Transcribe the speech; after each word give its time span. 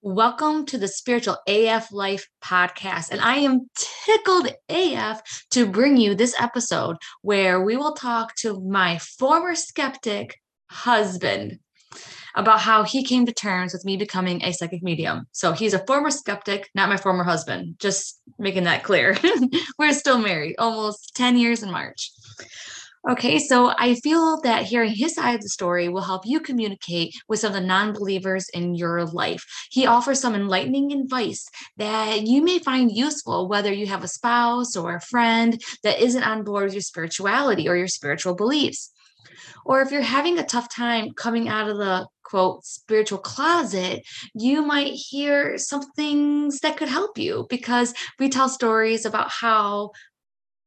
Welcome 0.00 0.64
to 0.66 0.78
the 0.78 0.86
Spiritual 0.86 1.38
AF 1.48 1.90
Life 1.90 2.28
podcast. 2.40 3.10
And 3.10 3.20
I 3.20 3.38
am 3.38 3.68
tickled 4.06 4.46
AF 4.68 5.20
to 5.50 5.66
bring 5.66 5.96
you 5.96 6.14
this 6.14 6.36
episode 6.40 6.98
where 7.22 7.60
we 7.60 7.76
will 7.76 7.94
talk 7.94 8.36
to 8.36 8.60
my 8.60 8.98
former 8.98 9.56
skeptic 9.56 10.38
husband 10.70 11.58
about 12.36 12.60
how 12.60 12.84
he 12.84 13.02
came 13.02 13.26
to 13.26 13.32
terms 13.32 13.72
with 13.72 13.84
me 13.84 13.96
becoming 13.96 14.40
a 14.44 14.52
psychic 14.52 14.84
medium. 14.84 15.26
So 15.32 15.50
he's 15.50 15.74
a 15.74 15.84
former 15.84 16.12
skeptic, 16.12 16.70
not 16.76 16.88
my 16.88 16.96
former 16.96 17.24
husband, 17.24 17.74
just 17.80 18.20
making 18.38 18.64
that 18.64 18.84
clear. 18.84 19.18
We're 19.80 19.92
still 19.94 20.18
married, 20.18 20.54
almost 20.60 21.16
10 21.16 21.36
years 21.38 21.64
in 21.64 21.72
March. 21.72 22.12
Okay, 23.08 23.38
so 23.38 23.72
I 23.78 23.94
feel 23.94 24.38
that 24.42 24.66
hearing 24.66 24.92
his 24.92 25.14
side 25.14 25.36
of 25.36 25.40
the 25.40 25.48
story 25.48 25.88
will 25.88 26.02
help 26.02 26.26
you 26.26 26.40
communicate 26.40 27.14
with 27.26 27.38
some 27.38 27.54
of 27.54 27.54
the 27.54 27.66
non 27.66 27.94
believers 27.94 28.50
in 28.50 28.74
your 28.74 29.06
life. 29.06 29.42
He 29.70 29.86
offers 29.86 30.20
some 30.20 30.34
enlightening 30.34 30.92
advice 30.92 31.48
that 31.78 32.26
you 32.26 32.42
may 32.42 32.58
find 32.58 32.94
useful, 32.94 33.48
whether 33.48 33.72
you 33.72 33.86
have 33.86 34.04
a 34.04 34.08
spouse 34.08 34.76
or 34.76 34.96
a 34.96 35.00
friend 35.00 35.58
that 35.84 36.00
isn't 36.00 36.22
on 36.22 36.44
board 36.44 36.64
with 36.64 36.74
your 36.74 36.82
spirituality 36.82 37.66
or 37.66 37.76
your 37.76 37.88
spiritual 37.88 38.34
beliefs. 38.34 38.92
Or 39.64 39.80
if 39.80 39.90
you're 39.90 40.02
having 40.02 40.38
a 40.38 40.44
tough 40.44 40.68
time 40.74 41.12
coming 41.16 41.48
out 41.48 41.70
of 41.70 41.78
the 41.78 42.06
quote 42.24 42.62
spiritual 42.66 43.20
closet, 43.20 44.02
you 44.34 44.60
might 44.60 44.92
hear 44.92 45.56
some 45.56 45.80
things 45.96 46.60
that 46.60 46.76
could 46.76 46.88
help 46.88 47.16
you 47.16 47.46
because 47.48 47.94
we 48.18 48.28
tell 48.28 48.50
stories 48.50 49.06
about 49.06 49.30
how 49.30 49.92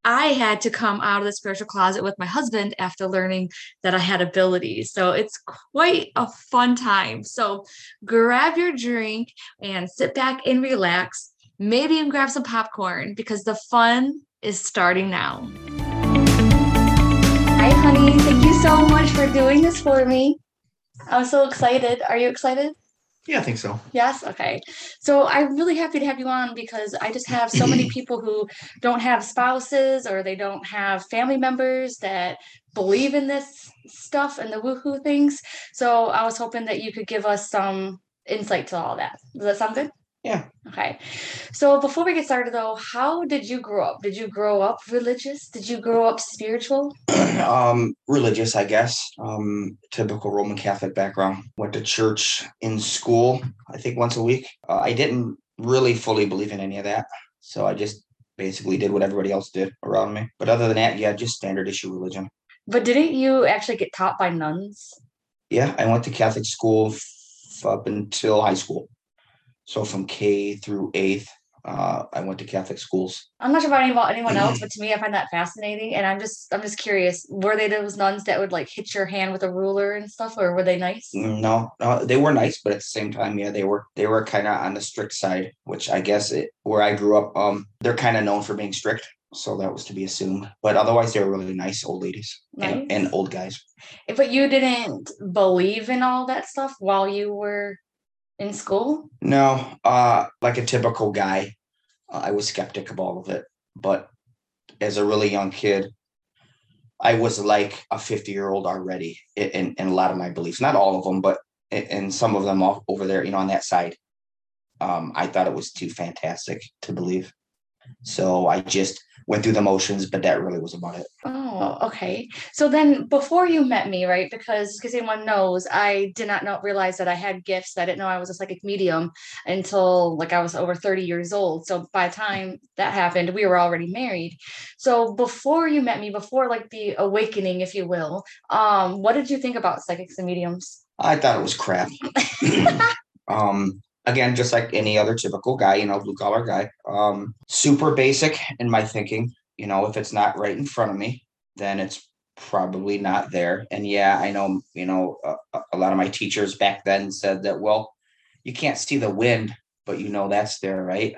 I 0.03 0.27
had 0.27 0.61
to 0.61 0.71
come 0.71 0.99
out 1.01 1.19
of 1.19 1.25
the 1.25 1.31
spiritual 1.31 1.67
closet 1.67 2.03
with 2.03 2.17
my 2.17 2.25
husband 2.25 2.73
after 2.79 3.07
learning 3.07 3.51
that 3.83 3.93
I 3.93 3.99
had 3.99 4.19
abilities. 4.19 4.91
So 4.91 5.11
it's 5.11 5.39
quite 5.71 6.11
a 6.15 6.27
fun 6.27 6.75
time. 6.75 7.23
So 7.23 7.65
grab 8.03 8.57
your 8.57 8.71
drink 8.71 9.31
and 9.61 9.87
sit 9.87 10.15
back 10.15 10.41
and 10.47 10.63
relax. 10.63 11.31
Maybe 11.59 11.95
even 11.95 12.09
grab 12.09 12.31
some 12.31 12.41
popcorn 12.41 13.13
because 13.13 13.43
the 13.43 13.53
fun 13.69 14.21
is 14.41 14.59
starting 14.59 15.11
now. 15.11 15.47
Hi, 17.59 17.69
honey. 17.69 18.17
Thank 18.21 18.43
you 18.43 18.53
so 18.55 18.87
much 18.87 19.09
for 19.11 19.27
doing 19.27 19.61
this 19.61 19.79
for 19.79 20.03
me. 20.03 20.39
I'm 21.11 21.25
so 21.25 21.47
excited. 21.47 22.01
Are 22.09 22.17
you 22.17 22.27
excited? 22.27 22.73
Yeah, 23.27 23.39
I 23.39 23.43
think 23.43 23.59
so. 23.59 23.79
Yes. 23.93 24.23
Okay. 24.23 24.59
So 24.99 25.27
I'm 25.27 25.55
really 25.55 25.77
happy 25.77 25.99
to 25.99 26.05
have 26.05 26.19
you 26.19 26.27
on 26.27 26.55
because 26.55 26.95
I 26.99 27.11
just 27.11 27.29
have 27.29 27.51
so 27.51 27.67
many 27.67 27.87
people 27.93 28.19
who 28.19 28.47
don't 28.81 28.99
have 28.99 29.23
spouses 29.23 30.07
or 30.07 30.23
they 30.23 30.35
don't 30.35 30.65
have 30.65 31.05
family 31.11 31.37
members 31.37 31.97
that 31.97 32.37
believe 32.73 33.13
in 33.13 33.27
this 33.27 33.69
stuff 33.85 34.39
and 34.39 34.51
the 34.51 34.57
woohoo 34.57 35.03
things. 35.03 35.39
So 35.73 36.07
I 36.07 36.23
was 36.23 36.37
hoping 36.37 36.65
that 36.65 36.81
you 36.81 36.91
could 36.91 37.07
give 37.07 37.25
us 37.25 37.49
some 37.49 37.99
insight 38.27 38.67
to 38.67 38.77
all 38.77 38.95
that. 38.97 39.17
Does 39.35 39.43
that 39.43 39.57
sound 39.57 39.75
good? 39.75 39.91
Yeah. 40.23 40.45
Okay. 40.67 40.99
So 41.51 41.81
before 41.81 42.05
we 42.05 42.13
get 42.13 42.25
started 42.25 42.53
though, 42.53 42.75
how 42.75 43.25
did 43.25 43.49
you 43.49 43.59
grow 43.59 43.83
up? 43.83 44.03
Did 44.03 44.15
you 44.15 44.27
grow 44.27 44.61
up 44.61 44.77
religious? 44.91 45.47
Did 45.49 45.67
you 45.67 45.79
grow 45.79 46.05
up 46.05 46.19
spiritual? 46.19 46.95
um, 47.39 47.95
religious, 48.07 48.55
I 48.55 48.65
guess. 48.65 49.03
Um, 49.19 49.77
typical 49.91 50.31
Roman 50.31 50.57
Catholic 50.57 50.93
background. 50.93 51.45
Went 51.57 51.73
to 51.73 51.81
church 51.81 52.43
in 52.61 52.79
school, 52.79 53.41
I 53.67 53.77
think 53.77 53.97
once 53.97 54.15
a 54.15 54.21
week. 54.23 54.47
Uh, 54.69 54.77
I 54.77 54.93
didn't 54.93 55.37
really 55.57 55.95
fully 55.95 56.27
believe 56.27 56.51
in 56.51 56.59
any 56.59 56.77
of 56.77 56.83
that. 56.83 57.07
So 57.39 57.65
I 57.65 57.73
just 57.73 58.05
basically 58.37 58.77
did 58.77 58.91
what 58.91 59.01
everybody 59.01 59.31
else 59.31 59.49
did 59.49 59.73
around 59.83 60.13
me. 60.13 60.29
But 60.37 60.49
other 60.49 60.67
than 60.67 60.77
that, 60.77 60.99
yeah, 60.99 61.13
just 61.13 61.35
standard 61.35 61.67
issue 61.67 61.91
religion. 61.91 62.29
But 62.67 62.85
didn't 62.85 63.13
you 63.13 63.45
actually 63.45 63.77
get 63.77 63.93
taught 63.93 64.19
by 64.19 64.29
nuns? 64.29 64.93
Yeah, 65.49 65.75
I 65.79 65.87
went 65.87 66.03
to 66.03 66.11
Catholic 66.11 66.45
school 66.45 66.93
f- 66.93 67.65
up 67.65 67.87
until 67.87 68.41
high 68.41 68.53
school. 68.53 68.87
So 69.71 69.85
from 69.85 70.05
K 70.05 70.55
through 70.55 70.91
eighth, 70.93 71.29
uh, 71.63 72.03
I 72.11 72.19
went 72.19 72.39
to 72.39 72.45
Catholic 72.45 72.77
schools. 72.77 73.29
I'm 73.39 73.53
not 73.53 73.61
sure 73.61 73.69
about, 73.69 73.83
any, 73.83 73.93
about 73.93 74.11
anyone 74.11 74.35
else, 74.35 74.59
but 74.59 74.69
to 74.69 74.81
me, 74.81 74.93
I 74.93 74.99
find 74.99 75.13
that 75.13 75.29
fascinating. 75.31 75.95
And 75.95 76.05
I'm 76.05 76.19
just, 76.19 76.53
I'm 76.53 76.61
just 76.61 76.77
curious. 76.77 77.25
Were 77.29 77.55
they 77.55 77.69
those 77.69 77.95
nuns 77.95 78.25
that 78.25 78.37
would 78.37 78.51
like 78.51 78.67
hit 78.69 78.93
your 78.93 79.05
hand 79.05 79.31
with 79.31 79.43
a 79.43 79.49
ruler 79.49 79.93
and 79.93 80.11
stuff, 80.11 80.37
or 80.37 80.53
were 80.53 80.63
they 80.63 80.77
nice? 80.77 81.11
No, 81.13 81.71
no, 81.79 82.03
they 82.03 82.17
were 82.17 82.33
nice, 82.33 82.59
but 82.61 82.73
at 82.73 82.79
the 82.79 82.81
same 82.97 83.13
time, 83.13 83.39
yeah, 83.39 83.49
they 83.49 83.63
were 83.63 83.85
they 83.95 84.07
were 84.07 84.25
kind 84.25 84.45
of 84.45 84.59
on 84.59 84.73
the 84.73 84.81
strict 84.81 85.13
side, 85.13 85.53
which 85.63 85.89
I 85.89 86.01
guess 86.01 86.33
it, 86.33 86.49
where 86.63 86.81
I 86.81 86.93
grew 86.93 87.17
up, 87.17 87.37
um, 87.37 87.65
they're 87.79 87.95
kind 87.95 88.17
of 88.17 88.25
known 88.25 88.43
for 88.43 88.55
being 88.55 88.73
strict. 88.73 89.07
So 89.33 89.55
that 89.59 89.71
was 89.71 89.85
to 89.85 89.93
be 89.93 90.03
assumed. 90.03 90.51
But 90.61 90.75
otherwise, 90.75 91.13
they 91.13 91.23
were 91.23 91.31
really 91.31 91.53
nice 91.53 91.85
old 91.85 92.03
ladies 92.03 92.41
Nice. 92.55 92.73
and, 92.73 92.91
and 92.91 93.09
old 93.13 93.31
guys. 93.31 93.63
But 94.17 94.31
you 94.31 94.49
didn't 94.49 95.09
believe 95.31 95.89
in 95.89 96.03
all 96.03 96.25
that 96.25 96.49
stuff 96.49 96.75
while 96.79 97.07
you 97.07 97.33
were 97.33 97.77
in 98.41 98.53
school? 98.53 99.09
No, 99.21 99.77
uh, 99.83 100.25
like 100.41 100.57
a 100.57 100.65
typical 100.65 101.11
guy, 101.11 101.53
I 102.09 102.31
was 102.31 102.47
skeptic 102.47 102.89
of 102.89 102.99
all 102.99 103.19
of 103.19 103.29
it. 103.29 103.45
But 103.75 104.09
as 104.81 104.97
a 104.97 105.05
really 105.05 105.29
young 105.29 105.51
kid, 105.51 105.91
I 106.99 107.13
was 107.15 107.39
like 107.39 107.85
a 107.91 107.99
50 107.99 108.31
year 108.31 108.49
old 108.49 108.65
already 108.65 109.19
in, 109.35 109.75
in, 109.77 109.87
a 109.87 109.93
lot 109.93 110.11
of 110.11 110.17
my 110.17 110.29
beliefs. 110.29 110.59
Not 110.59 110.75
all 110.75 110.97
of 110.97 111.03
them, 111.03 111.21
but 111.21 111.37
in 111.69 112.11
some 112.11 112.35
of 112.35 112.43
them 112.43 112.61
off 112.63 112.83
over 112.87 113.05
there, 113.05 113.23
you 113.23 113.31
know, 113.31 113.37
on 113.37 113.47
that 113.47 113.63
side. 113.63 113.95
Um, 114.81 115.13
I 115.15 115.27
thought 115.27 115.47
it 115.47 115.53
was 115.53 115.71
too 115.71 115.89
fantastic 115.89 116.63
to 116.83 116.93
believe. 116.93 117.31
So 118.03 118.47
I 118.47 118.61
just 118.61 119.03
went 119.27 119.43
through 119.43 119.53
the 119.53 119.61
motions, 119.61 120.09
but 120.09 120.23
that 120.23 120.41
really 120.41 120.59
was 120.59 120.73
about 120.73 120.99
it. 120.99 121.07
Oh, 121.25 121.77
okay. 121.83 122.27
So 122.53 122.69
then 122.69 123.07
before 123.07 123.45
you 123.47 123.63
met 123.63 123.89
me, 123.89 124.05
right? 124.05 124.29
Because 124.29 124.77
because 124.77 124.93
anyone 124.93 125.25
knows, 125.25 125.67
I 125.71 126.11
did 126.15 126.27
not 126.27 126.43
know 126.43 126.59
realize 126.61 126.97
that 126.97 127.07
I 127.07 127.13
had 127.13 127.45
gifts. 127.45 127.77
I 127.77 127.85
didn't 127.85 127.99
know 127.99 128.07
I 128.07 128.17
was 128.17 128.29
a 128.29 128.33
psychic 128.33 128.63
medium 128.63 129.11
until 129.45 130.17
like 130.17 130.33
I 130.33 130.41
was 130.41 130.55
over 130.55 130.75
30 130.75 131.03
years 131.03 131.33
old. 131.33 131.67
So 131.67 131.87
by 131.93 132.07
the 132.07 132.15
time 132.15 132.59
that 132.77 132.93
happened, 132.93 133.33
we 133.33 133.45
were 133.45 133.59
already 133.59 133.91
married. 133.91 134.37
So 134.77 135.13
before 135.13 135.67
you 135.67 135.81
met 135.81 135.99
me, 135.99 136.09
before 136.09 136.49
like 136.49 136.69
the 136.69 136.95
awakening, 136.97 137.61
if 137.61 137.75
you 137.75 137.87
will, 137.87 138.23
um, 138.49 139.01
what 139.01 139.13
did 139.13 139.29
you 139.29 139.37
think 139.37 139.55
about 139.55 139.81
psychics 139.81 140.17
and 140.17 140.27
mediums? 140.27 140.83
I 140.99 141.15
thought 141.15 141.39
it 141.39 141.43
was 141.43 141.55
crap. 141.55 141.89
um, 143.27 143.81
again, 144.05 144.35
just 144.35 144.53
like 144.53 144.73
any 144.73 144.97
other 144.97 145.15
typical 145.15 145.55
guy, 145.57 145.75
you 145.75 145.85
know, 145.85 145.99
blue 145.99 146.15
collar 146.15 146.45
guy. 146.45 146.69
Um, 146.87 147.35
super 147.47 147.91
basic 147.91 148.39
in 148.59 148.69
my 148.69 148.83
thinking. 148.83 149.31
You 149.57 149.67
know, 149.67 149.85
if 149.87 149.97
it's 149.97 150.13
not 150.13 150.37
right 150.37 150.57
in 150.57 150.65
front 150.65 150.91
of 150.91 150.97
me, 150.97 151.23
then 151.55 151.79
it's 151.79 152.07
probably 152.35 152.97
not 152.97 153.31
there. 153.31 153.65
And 153.71 153.87
yeah, 153.87 154.17
I 154.17 154.31
know, 154.31 154.61
you 154.73 154.85
know, 154.85 155.17
a, 155.23 155.59
a 155.73 155.77
lot 155.77 155.91
of 155.91 155.97
my 155.97 156.07
teachers 156.09 156.57
back 156.57 156.83
then 156.83 157.11
said 157.11 157.43
that, 157.43 157.59
well, 157.59 157.93
you 158.43 158.53
can't 158.53 158.77
see 158.77 158.97
the 158.97 159.09
wind, 159.09 159.53
but 159.85 159.99
you 159.99 160.09
know 160.09 160.27
that's 160.27 160.59
there, 160.59 160.83
right? 160.83 161.15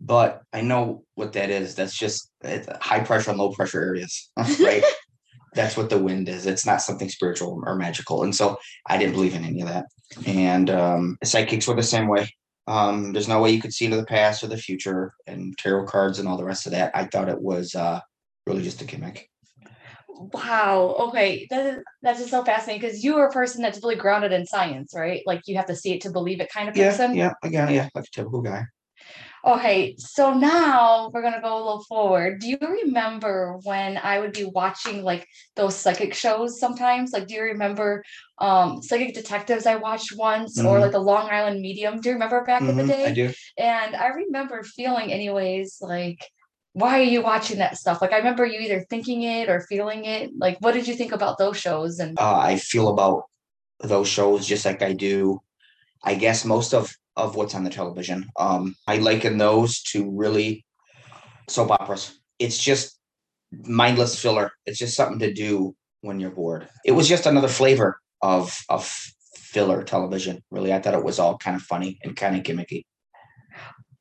But 0.00 0.42
I 0.52 0.60
know 0.62 1.04
what 1.14 1.32
that 1.34 1.50
is. 1.50 1.74
That's 1.74 1.96
just 1.96 2.30
high 2.80 3.00
pressure 3.00 3.30
and 3.30 3.38
low 3.38 3.52
pressure 3.52 3.80
areas, 3.80 4.30
right? 4.60 4.82
That's 5.54 5.76
what 5.76 5.90
the 5.90 5.98
wind 5.98 6.28
is. 6.28 6.46
It's 6.46 6.66
not 6.66 6.82
something 6.82 7.08
spiritual 7.08 7.62
or 7.66 7.76
magical. 7.76 8.22
And 8.22 8.34
so 8.34 8.58
I 8.86 8.98
didn't 8.98 9.14
believe 9.14 9.34
in 9.34 9.44
any 9.44 9.60
of 9.60 9.68
that. 9.68 9.86
And 10.26 10.70
um, 10.70 11.18
psychics 11.22 11.66
were 11.66 11.76
the 11.76 11.82
same 11.82 12.08
way. 12.08 12.28
Um, 12.66 13.12
there's 13.12 13.28
no 13.28 13.40
way 13.40 13.50
you 13.50 13.60
could 13.60 13.74
see 13.74 13.86
into 13.86 13.96
the 13.96 14.06
past 14.06 14.42
or 14.42 14.46
the 14.46 14.56
future 14.56 15.12
and 15.26 15.56
tarot 15.58 15.86
cards 15.86 16.18
and 16.18 16.28
all 16.28 16.36
the 16.36 16.44
rest 16.44 16.66
of 16.66 16.72
that. 16.72 16.92
I 16.94 17.04
thought 17.04 17.28
it 17.28 17.40
was 17.40 17.74
uh, 17.74 18.00
really 18.46 18.62
just 18.62 18.80
a 18.82 18.84
gimmick. 18.84 19.28
Wow. 20.08 20.94
Okay. 20.98 21.46
That 21.50 21.66
is, 21.66 21.82
that's 22.02 22.18
just 22.20 22.30
so 22.30 22.44
fascinating 22.44 22.80
because 22.80 23.02
you 23.02 23.16
are 23.16 23.28
a 23.28 23.32
person 23.32 23.62
that's 23.62 23.82
really 23.82 23.96
grounded 23.96 24.32
in 24.32 24.46
science, 24.46 24.92
right? 24.94 25.22
Like 25.26 25.42
you 25.46 25.56
have 25.56 25.66
to 25.66 25.76
see 25.76 25.94
it 25.94 26.02
to 26.02 26.10
believe 26.10 26.40
it 26.40 26.50
kind 26.52 26.68
of 26.68 26.76
Yeah, 26.76 26.90
person. 26.90 27.16
yeah, 27.16 27.32
again, 27.42 27.72
yeah, 27.74 27.88
like 27.94 28.04
a 28.04 28.10
typical 28.10 28.40
guy. 28.42 28.64
Okay, 29.44 29.96
so 29.98 30.32
now 30.34 31.10
we're 31.12 31.22
gonna 31.22 31.40
go 31.40 31.54
a 31.56 31.58
little 31.58 31.82
forward. 31.84 32.38
Do 32.40 32.48
you 32.48 32.58
remember 32.60 33.58
when 33.64 33.98
I 33.98 34.20
would 34.20 34.32
be 34.32 34.44
watching 34.44 35.02
like 35.02 35.26
those 35.56 35.74
psychic 35.74 36.14
shows 36.14 36.60
sometimes? 36.60 37.12
Like, 37.12 37.26
do 37.26 37.34
you 37.34 37.42
remember 37.42 38.04
um 38.38 38.80
Psychic 38.82 39.14
Detectives 39.14 39.66
I 39.66 39.76
watched 39.76 40.16
once 40.16 40.60
or 40.60 40.78
Mhm. 40.78 40.80
like 40.82 40.92
the 40.92 41.00
Long 41.00 41.28
Island 41.28 41.60
Medium? 41.60 42.00
Do 42.00 42.10
you 42.10 42.12
remember 42.14 42.44
back 42.44 42.62
in 42.62 42.76
the 42.76 42.84
Mhm, 42.84 42.88
day? 42.88 43.04
I 43.06 43.10
do. 43.14 43.32
And 43.58 43.96
I 43.96 44.06
remember 44.08 44.62
feeling 44.62 45.12
anyways, 45.12 45.78
like, 45.80 46.24
why 46.74 47.00
are 47.00 47.02
you 47.02 47.20
watching 47.20 47.58
that 47.58 47.76
stuff? 47.76 48.00
Like 48.00 48.12
I 48.12 48.18
remember 48.18 48.46
you 48.46 48.60
either 48.60 48.86
thinking 48.88 49.22
it 49.22 49.48
or 49.48 49.60
feeling 49.62 50.04
it. 50.04 50.30
Like, 50.38 50.58
what 50.60 50.72
did 50.72 50.86
you 50.86 50.94
think 50.94 51.10
about 51.10 51.38
those 51.38 51.58
shows? 51.58 51.98
And 51.98 52.16
Uh, 52.16 52.38
I 52.38 52.56
feel 52.58 52.86
about 52.88 53.24
those 53.80 54.06
shows 54.06 54.46
just 54.46 54.64
like 54.64 54.82
I 54.82 54.92
do, 54.92 55.42
I 56.04 56.14
guess, 56.14 56.44
most 56.44 56.74
of 56.74 56.94
of 57.16 57.36
what's 57.36 57.54
on 57.54 57.64
the 57.64 57.70
television. 57.70 58.28
Um, 58.38 58.74
I 58.86 58.96
liken 58.96 59.38
those 59.38 59.82
to 59.84 60.10
really 60.10 60.64
soap 61.48 61.70
operas. 61.70 62.18
It's 62.38 62.58
just 62.58 62.98
mindless 63.66 64.18
filler. 64.20 64.52
It's 64.66 64.78
just 64.78 64.96
something 64.96 65.18
to 65.20 65.32
do 65.32 65.74
when 66.00 66.20
you're 66.20 66.30
bored. 66.30 66.68
It 66.84 66.92
was 66.92 67.08
just 67.08 67.26
another 67.26 67.48
flavor 67.48 67.98
of 68.22 68.56
of 68.68 68.84
filler 69.36 69.82
television. 69.82 70.42
Really, 70.50 70.72
I 70.72 70.80
thought 70.80 70.94
it 70.94 71.04
was 71.04 71.18
all 71.18 71.38
kind 71.38 71.56
of 71.56 71.62
funny 71.62 71.98
and 72.02 72.16
kind 72.16 72.36
of 72.36 72.42
gimmicky. 72.42 72.82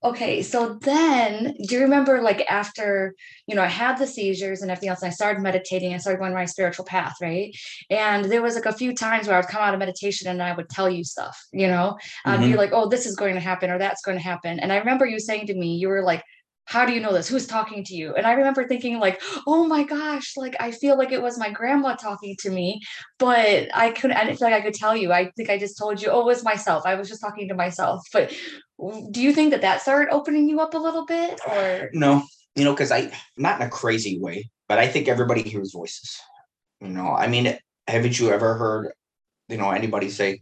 Okay, 0.04 0.42
so 0.42 0.80
then 0.82 1.56
do 1.68 1.76
you 1.76 1.82
remember 1.82 2.22
like 2.24 2.44
after, 2.50 3.14
you 3.46 3.54
know, 3.54 3.62
I 3.62 3.68
had 3.68 4.00
the 4.00 4.08
seizures 4.08 4.64
and 4.64 4.72
everything 4.72 4.90
else, 4.90 5.04
and 5.04 5.10
I 5.12 5.14
started 5.14 5.44
meditating, 5.44 5.94
I 5.94 5.98
started 5.98 6.18
going 6.18 6.34
my 6.34 6.46
spiritual 6.46 6.86
path, 6.86 7.18
right? 7.22 7.56
And 7.92 8.26
there 8.26 8.42
was 8.42 8.56
like 8.56 8.66
a 8.66 8.74
few 8.74 8.96
times 8.96 9.28
where 9.28 9.36
I 9.36 9.40
would 9.40 9.50
come 9.50 9.62
out 9.62 9.76
of 9.76 9.80
meditation 9.80 10.28
and 10.28 10.42
I 10.42 10.56
would 10.56 10.70
tell 10.70 10.90
you 10.90 11.04
stuff, 11.04 11.40
you 11.54 11.68
know, 11.68 12.00
I'd 12.26 12.40
be 12.40 12.54
Mhm. 12.54 12.58
like, 12.58 12.72
oh, 12.74 12.90
this 12.90 13.06
is 13.06 13.16
going 13.16 13.36
to 13.36 13.40
happen 13.42 13.70
or 13.70 13.78
that's 13.78 14.02
going 14.02 14.18
to 14.18 14.24
happen. 14.24 14.60
And 14.60 14.74
I 14.74 14.78
remember 14.78 15.06
you 15.06 15.20
saying 15.20 15.46
to 15.48 15.54
me, 15.54 15.76
you 15.76 15.88
were 15.88 16.02
like, 16.04 16.24
how 16.66 16.86
do 16.86 16.94
you 16.94 17.00
know 17.02 17.12
this? 17.12 17.28
Who's 17.28 17.48
talking 17.48 17.84
to 17.86 17.96
you? 17.96 18.16
And 18.16 18.26
I 18.26 18.34
remember 18.34 18.68
thinking 18.68 19.00
like, 19.00 19.22
oh 19.48 19.66
my 19.66 19.84
gosh, 19.84 20.38
like 20.38 20.56
I 20.60 20.72
feel 20.72 20.98
like 20.98 21.12
it 21.12 21.22
was 21.22 21.38
my 21.38 21.50
grandma 21.50 21.96
talking 21.96 22.36
to 22.40 22.50
me, 22.50 22.82
but 23.20 23.68
I 23.74 23.92
couldn't, 23.92 24.18
I 24.18 24.24
didn't 24.24 24.40
feel 24.40 24.50
like 24.50 24.62
I 24.62 24.66
could 24.66 24.74
tell 24.74 24.96
you. 24.96 25.12
I 25.12 25.32
think 25.36 25.50
I 25.50 25.58
just 25.58 25.78
told 25.78 26.02
you, 26.02 26.10
oh, 26.10 26.22
it 26.22 26.26
was 26.26 26.44
myself. 26.44 26.84
I 26.86 26.96
was 26.96 27.10
just 27.10 27.22
talking 27.22 27.48
to 27.50 27.56
myself. 27.56 28.02
But 28.14 28.34
do 29.12 29.22
you 29.22 29.34
think 29.34 29.52
that 29.52 29.62
that 29.62 29.82
started 29.82 30.14
opening 30.14 30.48
you 30.48 30.60
up 30.60 30.74
a 30.74 30.78
little 30.78 31.06
bit 31.06 31.40
or? 31.50 31.90
No, 31.94 32.24
you 32.56 32.64
know, 32.64 32.74
because 32.74 32.92
I 32.92 33.12
not 33.38 33.60
in 33.60 33.68
a 33.68 33.70
crazy 33.70 34.20
way, 34.20 34.50
but 34.70 34.78
I 34.78 34.88
think 34.88 35.08
everybody 35.08 35.42
hears 35.44 35.74
voices. 35.74 36.20
You 36.80 36.90
know, 36.90 37.12
I 37.12 37.28
mean, 37.28 37.58
haven't 37.88 38.20
you 38.20 38.32
ever 38.32 38.56
heard, 38.56 38.94
you 39.50 39.58
know, 39.58 39.72
anybody 39.72 40.10
say 40.10 40.42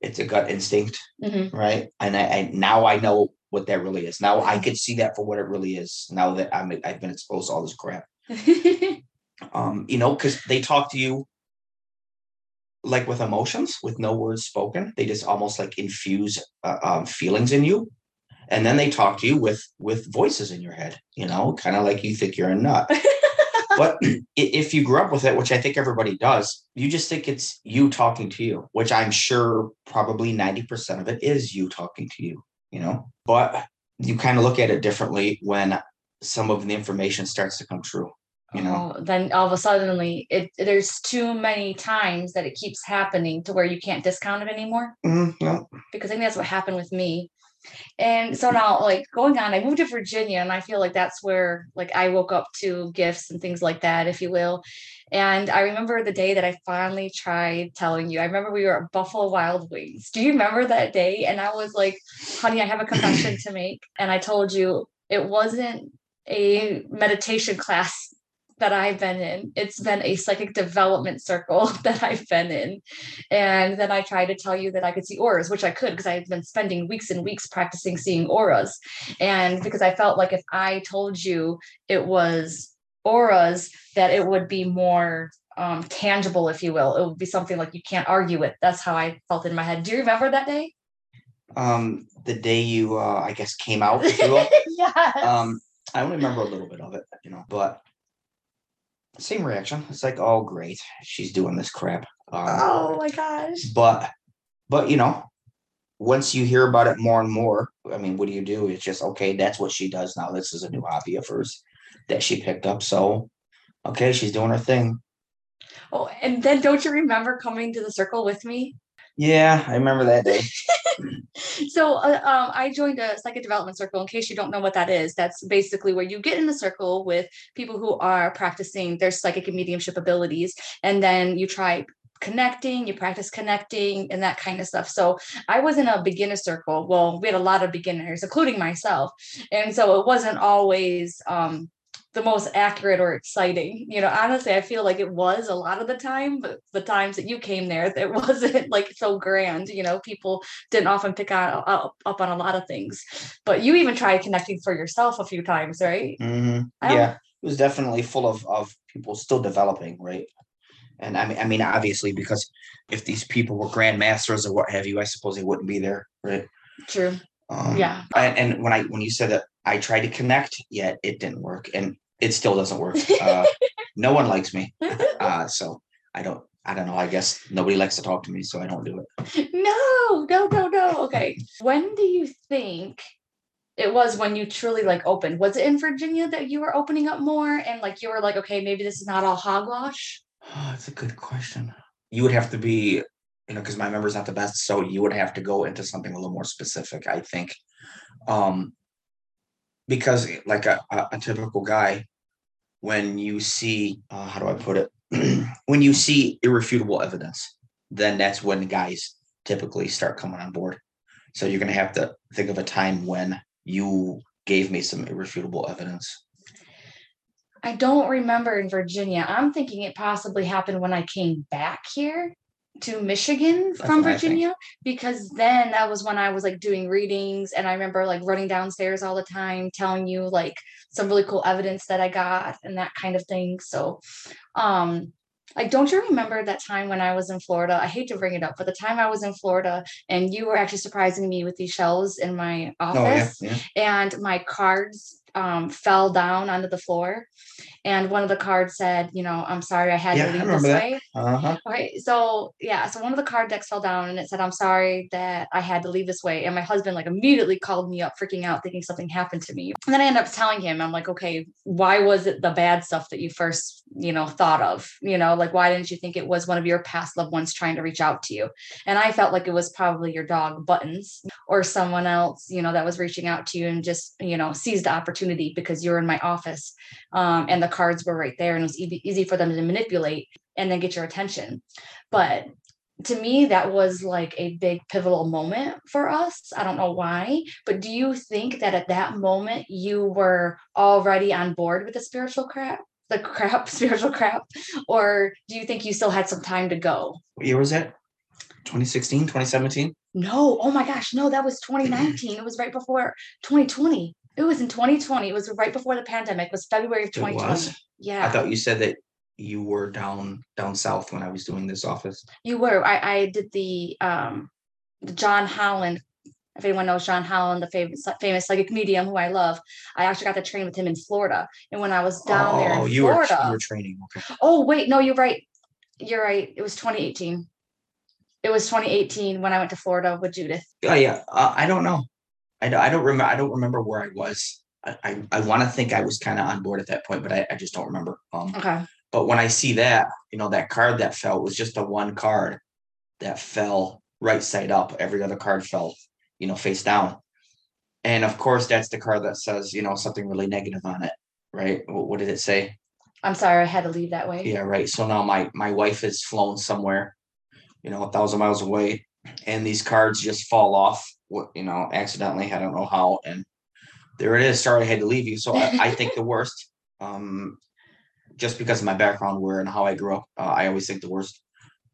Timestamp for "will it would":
86.72-87.18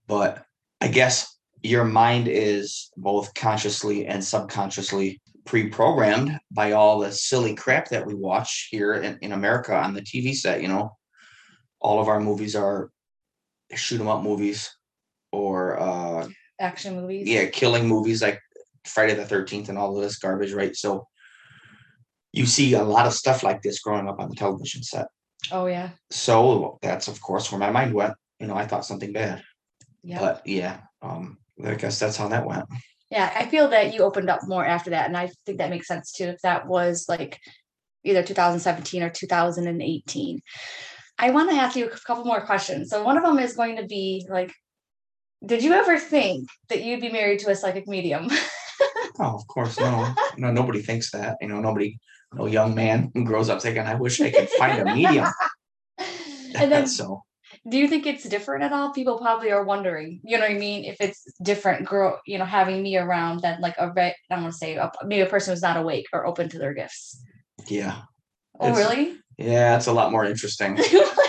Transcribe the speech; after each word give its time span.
But 0.08 0.44
I 0.80 0.88
guess 0.88 1.36
your 1.62 1.84
mind 1.84 2.28
is 2.28 2.90
both 2.96 3.32
consciously 3.34 4.06
and 4.06 4.22
subconsciously 4.24 5.20
pre-programmed 5.44 6.38
by 6.50 6.72
all 6.72 6.98
the 7.00 7.12
silly 7.12 7.54
crap 7.54 7.88
that 7.90 8.06
we 8.06 8.14
watch 8.14 8.68
here 8.70 8.94
in, 8.94 9.18
in 9.22 9.32
America 9.32 9.74
on 9.76 9.94
the 9.94 10.02
TV 10.02 10.34
set. 10.34 10.62
You 10.62 10.68
know, 10.68 10.90
all 11.80 12.00
of 12.00 12.08
our 12.08 12.20
movies 12.20 12.56
are 12.56 12.90
shoot 13.74 14.00
'em 14.00 14.08
up 14.08 14.22
movies 14.22 14.70
or 15.32 15.78
uh 15.80 16.28
Action 16.60 16.96
movies. 16.96 17.28
yeah 17.28 17.46
killing 17.46 17.86
movies 17.86 18.22
like 18.22 18.40
friday 18.86 19.14
the 19.14 19.24
13th 19.24 19.68
and 19.68 19.78
all 19.78 19.96
of 19.96 20.02
this 20.02 20.18
garbage 20.18 20.52
right 20.52 20.76
so 20.76 21.06
you 22.32 22.46
see 22.46 22.74
a 22.74 22.82
lot 22.82 23.06
of 23.06 23.12
stuff 23.12 23.42
like 23.42 23.62
this 23.62 23.80
growing 23.80 24.08
up 24.08 24.18
on 24.20 24.28
the 24.28 24.34
television 24.36 24.82
set 24.82 25.06
Oh 25.52 25.66
yeah. 25.66 25.90
so 26.10 26.78
that's 26.82 27.08
of 27.08 27.20
course 27.20 27.50
where 27.52 27.58
my 27.58 27.70
mind 27.70 27.94
went 27.94 28.14
you 28.40 28.46
know 28.46 28.54
i 28.56 28.66
thought 28.66 28.84
something 28.86 29.12
bad 29.12 29.42
Yeah. 30.02 30.18
but 30.18 30.46
yeah 30.46 30.80
um 31.02 31.38
i 31.64 31.74
guess 31.74 31.98
that's 31.98 32.16
how 32.16 32.28
that 32.28 32.46
went 32.46 32.64
Yeah, 33.08 33.30
I 33.40 33.46
feel 33.46 33.68
that 33.68 33.94
you 33.94 34.00
opened 34.02 34.28
up 34.28 34.40
more 34.48 34.66
after 34.66 34.90
that, 34.90 35.06
and 35.06 35.16
I 35.16 35.30
think 35.44 35.58
that 35.58 35.70
makes 35.70 35.86
sense 35.86 36.10
too. 36.10 36.24
If 36.24 36.40
that 36.42 36.66
was 36.66 37.06
like 37.08 37.38
either 38.02 38.24
2017 38.24 39.00
or 39.04 39.10
2018, 39.10 40.40
I 41.16 41.30
want 41.30 41.50
to 41.50 41.56
ask 41.56 41.76
you 41.76 41.86
a 41.86 41.90
couple 41.90 42.24
more 42.24 42.40
questions. 42.44 42.90
So 42.90 43.04
one 43.04 43.16
of 43.16 43.22
them 43.22 43.38
is 43.38 43.54
going 43.54 43.76
to 43.76 43.86
be 43.86 44.26
like, 44.28 44.52
did 45.44 45.62
you 45.62 45.72
ever 45.72 46.00
think 46.00 46.48
that 46.68 46.82
you'd 46.82 47.00
be 47.00 47.12
married 47.12 47.38
to 47.40 47.50
a 47.50 47.54
psychic 47.54 47.86
medium? 47.86 48.26
oh 49.18 49.34
of 49.34 49.46
course 49.46 49.78
no 49.80 50.14
no 50.36 50.50
nobody 50.50 50.82
thinks 50.82 51.10
that 51.10 51.36
you 51.40 51.48
know 51.48 51.60
nobody 51.60 51.98
no 52.34 52.46
young 52.46 52.74
man 52.74 53.08
grows 53.24 53.48
up 53.48 53.60
thinking 53.62 53.82
i 53.82 53.94
wish 53.94 54.20
i 54.20 54.30
could 54.30 54.48
find 54.50 54.80
a 54.88 54.94
medium 54.94 55.26
and 56.54 56.70
then 56.72 56.86
so 56.86 57.22
do 57.68 57.78
you 57.78 57.88
think 57.88 58.06
it's 58.06 58.24
different 58.24 58.62
at 58.64 58.72
all? 58.72 58.90
People 58.92 59.18
probably 59.18 59.50
are 59.50 59.64
wondering, 59.64 60.20
you 60.24 60.36
know 60.36 60.42
what 60.44 60.50
I 60.52 60.58
mean? 60.58 60.84
If 60.84 61.00
it's 61.00 61.24
different, 61.42 61.86
girl, 61.86 62.20
you 62.26 62.38
know, 62.38 62.44
having 62.44 62.82
me 62.82 62.96
around 62.96 63.40
than 63.40 63.60
like 63.60 63.74
a 63.78 63.90
re- 63.92 64.14
I'm 64.30 64.40
gonna 64.40 64.52
say 64.52 64.76
a, 64.76 64.90
maybe 65.04 65.22
a 65.22 65.26
person 65.26 65.52
who's 65.52 65.62
not 65.62 65.76
awake 65.76 66.06
or 66.12 66.26
open 66.26 66.48
to 66.50 66.58
their 66.58 66.74
gifts. 66.74 67.20
yeah 67.68 68.02
Oh, 68.60 68.68
It's- 68.68 68.78
really? 68.78 69.16
yeah 69.38 69.76
it's 69.76 69.86
a 69.86 69.92
lot 69.92 70.12
more 70.12 70.24
interesting 70.24 70.78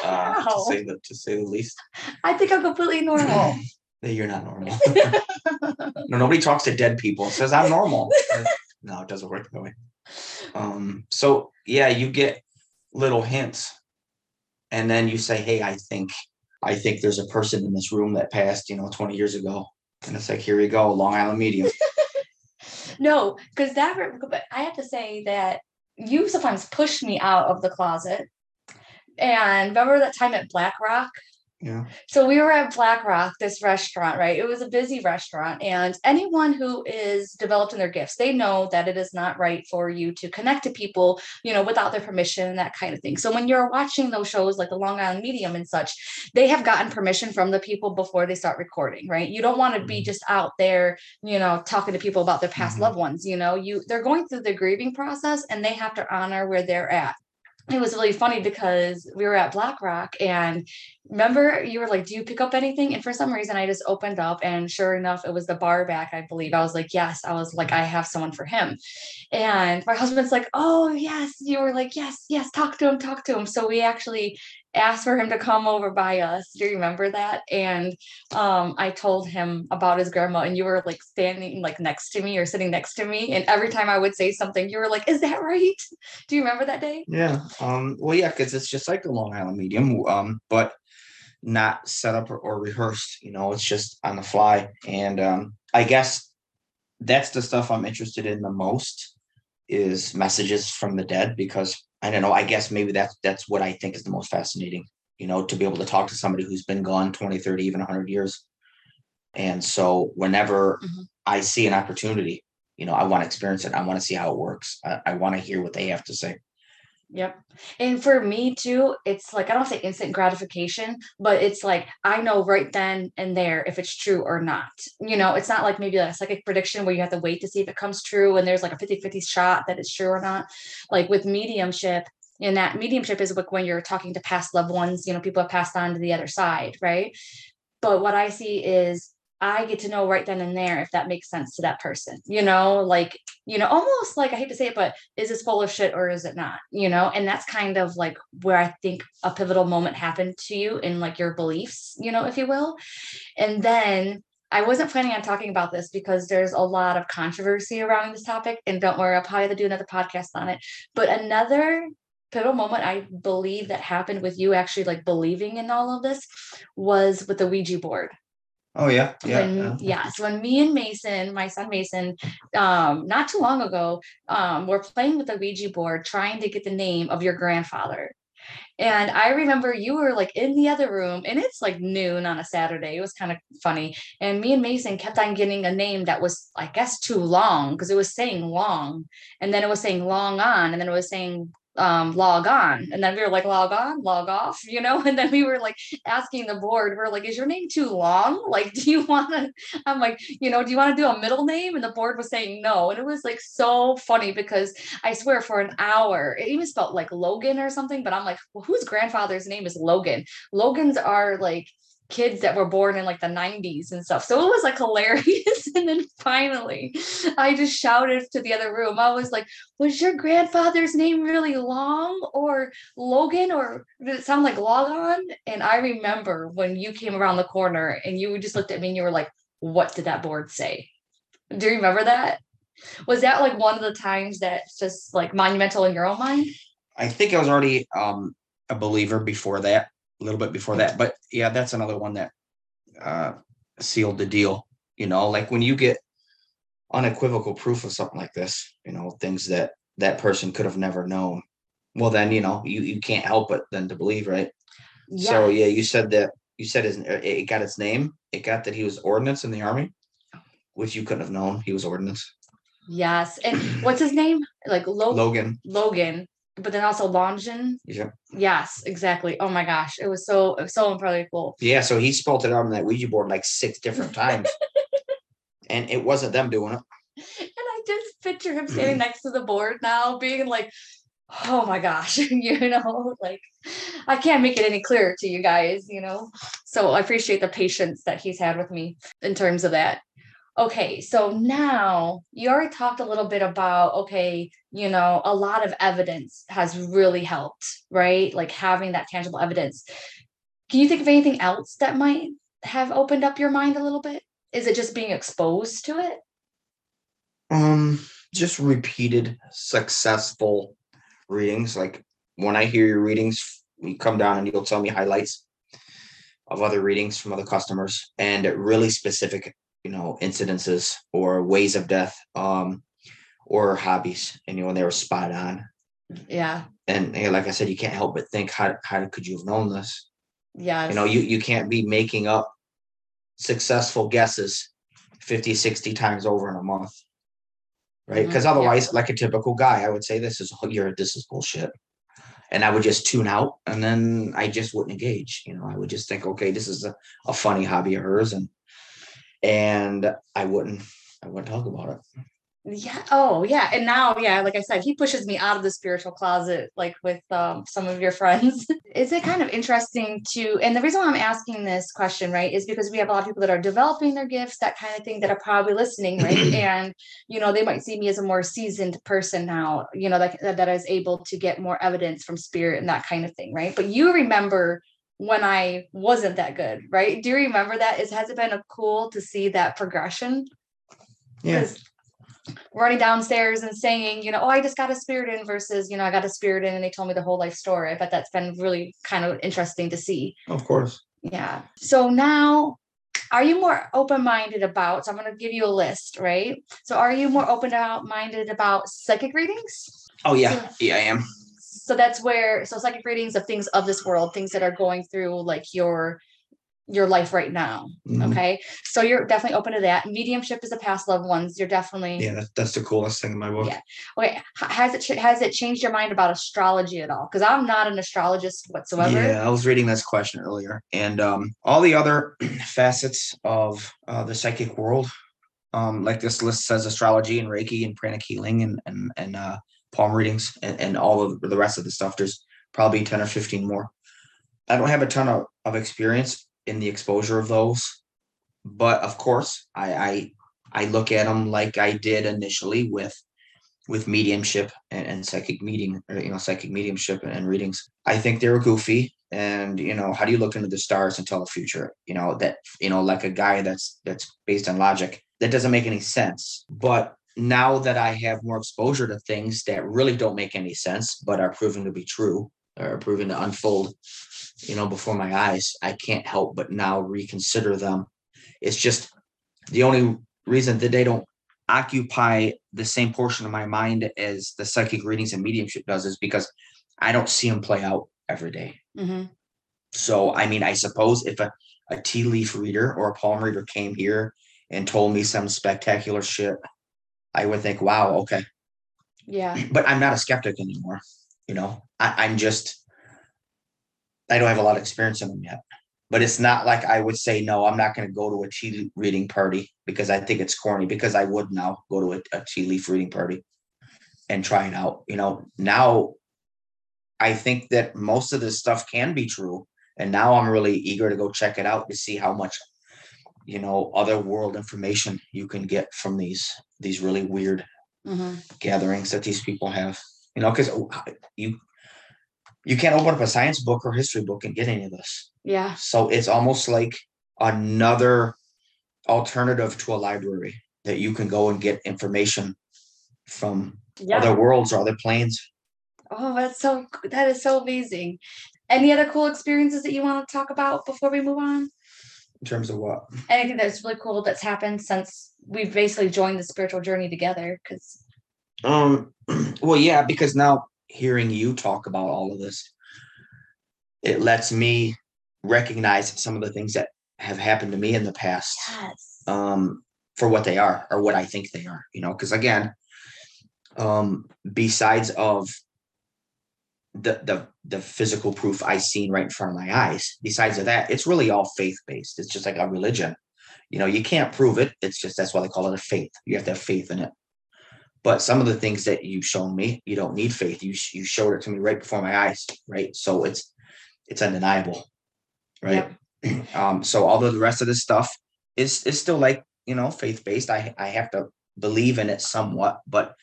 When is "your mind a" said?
303.38-303.84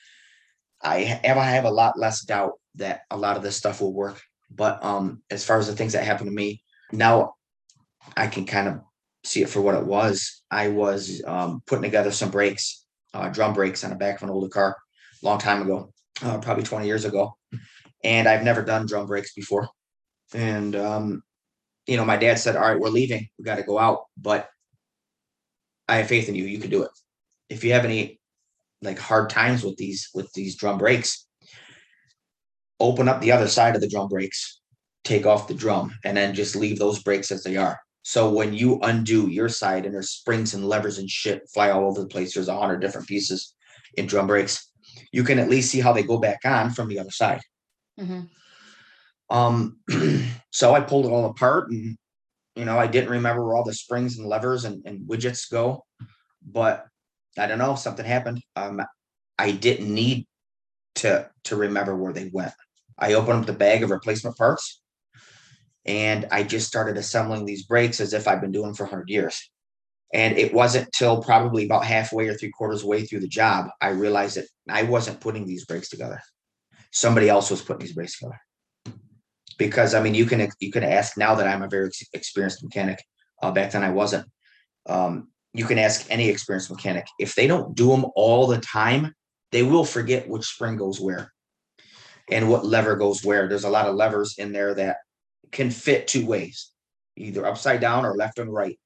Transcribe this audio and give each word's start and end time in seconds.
I 0.84 1.00
have 1.00 1.38
I 1.38 1.44
have 1.44 1.64
a 1.64 1.70
lot 1.70 1.98
less 1.98 2.24
doubt 2.24 2.52
that 2.76 3.00
a 3.10 3.16
lot 3.16 3.36
of 3.36 3.42
this 3.42 3.56
stuff 3.56 3.80
will 3.80 3.94
work. 3.94 4.20
But 4.50 4.84
um, 4.84 5.22
as 5.30 5.44
far 5.44 5.58
as 5.58 5.66
the 5.66 5.74
things 5.74 5.94
that 5.94 6.04
happened 6.04 6.28
to 6.28 6.34
me, 6.34 6.62
now 6.92 7.34
I 8.16 8.26
can 8.26 8.44
kind 8.44 8.68
of 8.68 8.80
see 9.24 9.42
it 9.42 9.48
for 9.48 9.62
what 9.62 9.74
it 9.74 9.86
was. 9.86 10.42
I 10.50 10.68
was 10.68 11.22
um, 11.26 11.62
putting 11.66 11.82
together 11.82 12.12
some 12.12 12.30
brakes, 12.30 12.84
uh, 13.14 13.30
drum 13.30 13.54
brakes 13.54 13.82
on 13.82 13.90
the 13.90 13.96
back 13.96 14.16
of 14.16 14.24
an 14.24 14.30
older 14.30 14.48
car, 14.48 14.76
a 15.22 15.26
long 15.26 15.38
time 15.38 15.62
ago, 15.62 15.92
uh, 16.22 16.38
probably 16.38 16.62
20 16.62 16.86
years 16.86 17.04
ago, 17.04 17.36
and 18.04 18.28
I've 18.28 18.44
never 18.44 18.62
done 18.62 18.86
drum 18.86 19.06
brakes 19.06 19.32
before. 19.32 19.68
And 20.34 20.76
um, 20.76 21.22
you 21.86 21.96
know, 21.96 22.04
my 22.04 22.16
dad 22.16 22.38
said, 22.38 22.56
"All 22.56 22.62
right, 22.62 22.78
we're 22.78 22.88
leaving. 22.90 23.28
We 23.38 23.44
got 23.44 23.56
to 23.56 23.62
go 23.62 23.78
out, 23.78 24.04
but 24.16 24.48
I 25.88 25.96
have 25.96 26.08
faith 26.08 26.28
in 26.28 26.34
you. 26.34 26.44
You 26.44 26.58
can 26.58 26.70
do 26.70 26.82
it. 26.82 26.90
If 27.48 27.64
you 27.64 27.72
have 27.72 27.84
any 27.84 28.20
like 28.84 28.98
hard 28.98 29.30
times 29.30 29.64
with 29.64 29.76
these 29.76 30.08
with 30.14 30.32
these 30.34 30.56
drum 30.56 30.78
brakes, 30.78 31.26
open 32.80 33.08
up 33.08 33.20
the 33.20 33.32
other 33.32 33.48
side 33.48 33.74
of 33.74 33.80
the 33.80 33.88
drum 33.88 34.08
brakes, 34.08 34.60
take 35.04 35.26
off 35.26 35.48
the 35.48 35.54
drum, 35.54 35.92
and 36.04 36.16
then 36.16 36.34
just 36.34 36.56
leave 36.56 36.78
those 36.78 37.02
brakes 37.02 37.32
as 37.32 37.42
they 37.42 37.56
are. 37.56 37.78
So 38.02 38.30
when 38.30 38.52
you 38.52 38.78
undo 38.82 39.28
your 39.28 39.48
side 39.48 39.86
and 39.86 39.94
there's 39.94 40.10
springs 40.10 40.52
and 40.52 40.68
levers 40.68 40.98
and 40.98 41.08
shit 41.08 41.48
fly 41.52 41.70
all 41.70 41.86
over 41.86 42.02
the 42.02 42.06
place, 42.06 42.34
there's 42.34 42.48
a 42.48 42.58
hundred 42.58 42.80
different 42.80 43.08
pieces 43.08 43.54
in 43.96 44.06
drum 44.06 44.26
brakes. 44.26 44.70
You 45.10 45.24
can 45.24 45.38
at 45.38 45.48
least 45.48 45.70
see 45.70 45.80
how 45.80 45.92
they 45.92 46.02
go 46.02 46.18
back 46.18 46.40
on 46.44 46.70
from 46.70 46.88
the 46.88 46.98
other 46.98 47.10
side. 47.10 47.40
hmm 47.98 48.20
Um, 49.30 49.78
so 50.52 50.74
I 50.74 50.80
pulled 50.80 51.06
it 51.06 51.12
all 51.12 51.24
apart 51.30 51.70
and, 51.70 51.96
you 52.54 52.66
know, 52.66 52.78
I 52.78 52.86
didn't 52.86 53.10
remember 53.10 53.44
where 53.44 53.56
all 53.56 53.64
the 53.64 53.72
springs 53.72 54.18
and 54.18 54.28
levers 54.28 54.66
and, 54.66 54.84
and 54.84 55.08
widgets 55.08 55.50
go, 55.50 55.84
but 56.42 56.86
I 57.38 57.46
don't 57.46 57.58
know, 57.58 57.74
something 57.74 58.04
happened. 58.04 58.42
Um, 58.56 58.80
I 59.38 59.50
didn't 59.52 59.92
need 59.92 60.26
to, 60.96 61.28
to 61.44 61.56
remember 61.56 61.96
where 61.96 62.12
they 62.12 62.30
went. 62.32 62.52
I 62.98 63.14
opened 63.14 63.40
up 63.40 63.46
the 63.46 63.52
bag 63.52 63.82
of 63.82 63.90
replacement 63.90 64.36
parts 64.36 64.80
and 65.84 66.26
I 66.30 66.44
just 66.44 66.68
started 66.68 66.96
assembling 66.96 67.44
these 67.44 67.64
brakes 67.64 68.00
as 68.00 68.12
if 68.12 68.28
I've 68.28 68.40
been 68.40 68.52
doing 68.52 68.74
for 68.74 68.86
hundred 68.86 69.10
years. 69.10 69.50
And 70.12 70.38
it 70.38 70.54
wasn't 70.54 70.92
till 70.92 71.22
probably 71.22 71.64
about 71.64 71.84
halfway 71.84 72.28
or 72.28 72.34
three 72.34 72.50
quarters 72.50 72.84
way 72.84 73.04
through 73.04 73.20
the 73.20 73.28
job, 73.28 73.70
I 73.80 73.88
realized 73.88 74.36
that 74.36 74.46
I 74.68 74.84
wasn't 74.84 75.20
putting 75.20 75.44
these 75.44 75.64
brakes 75.64 75.88
together. 75.88 76.20
Somebody 76.92 77.28
else 77.28 77.50
was 77.50 77.62
putting 77.62 77.80
these 77.80 77.94
brakes 77.94 78.18
together 78.18 78.40
because 79.58 79.94
I 79.94 80.02
mean, 80.02 80.14
you 80.14 80.26
can 80.26 80.48
you 80.60 80.70
can 80.70 80.84
ask 80.84 81.16
now 81.16 81.34
that 81.34 81.46
I'm 81.46 81.62
a 81.62 81.68
very 81.68 81.90
experienced 82.12 82.62
mechanic. 82.62 83.02
Uh, 83.42 83.50
back 83.50 83.72
then, 83.72 83.82
I 83.82 83.90
wasn't. 83.90 84.26
Um, 84.86 85.28
you 85.54 85.64
can 85.64 85.78
ask 85.78 86.06
any 86.10 86.28
experienced 86.28 86.70
mechanic 86.70 87.06
if 87.18 87.34
they 87.34 87.46
don't 87.46 87.74
do 87.74 87.88
them 87.88 88.04
all 88.16 88.46
the 88.46 88.58
time, 88.58 89.14
they 89.52 89.62
will 89.62 89.84
forget 89.84 90.28
which 90.28 90.44
spring 90.44 90.76
goes 90.76 91.00
where 91.00 91.32
and 92.30 92.50
what 92.50 92.66
lever 92.66 92.96
goes 92.96 93.24
where. 93.24 93.48
There's 93.48 93.64
a 93.64 93.70
lot 93.70 93.86
of 93.86 93.94
levers 93.94 94.36
in 94.38 94.52
there 94.52 94.74
that 94.74 94.96
can 95.52 95.70
fit 95.70 96.08
two 96.08 96.26
ways, 96.26 96.70
either 97.16 97.46
upside 97.46 97.80
down 97.80 98.04
or 98.04 98.16
left 98.16 98.40
and 98.40 98.52
right, 98.52 98.78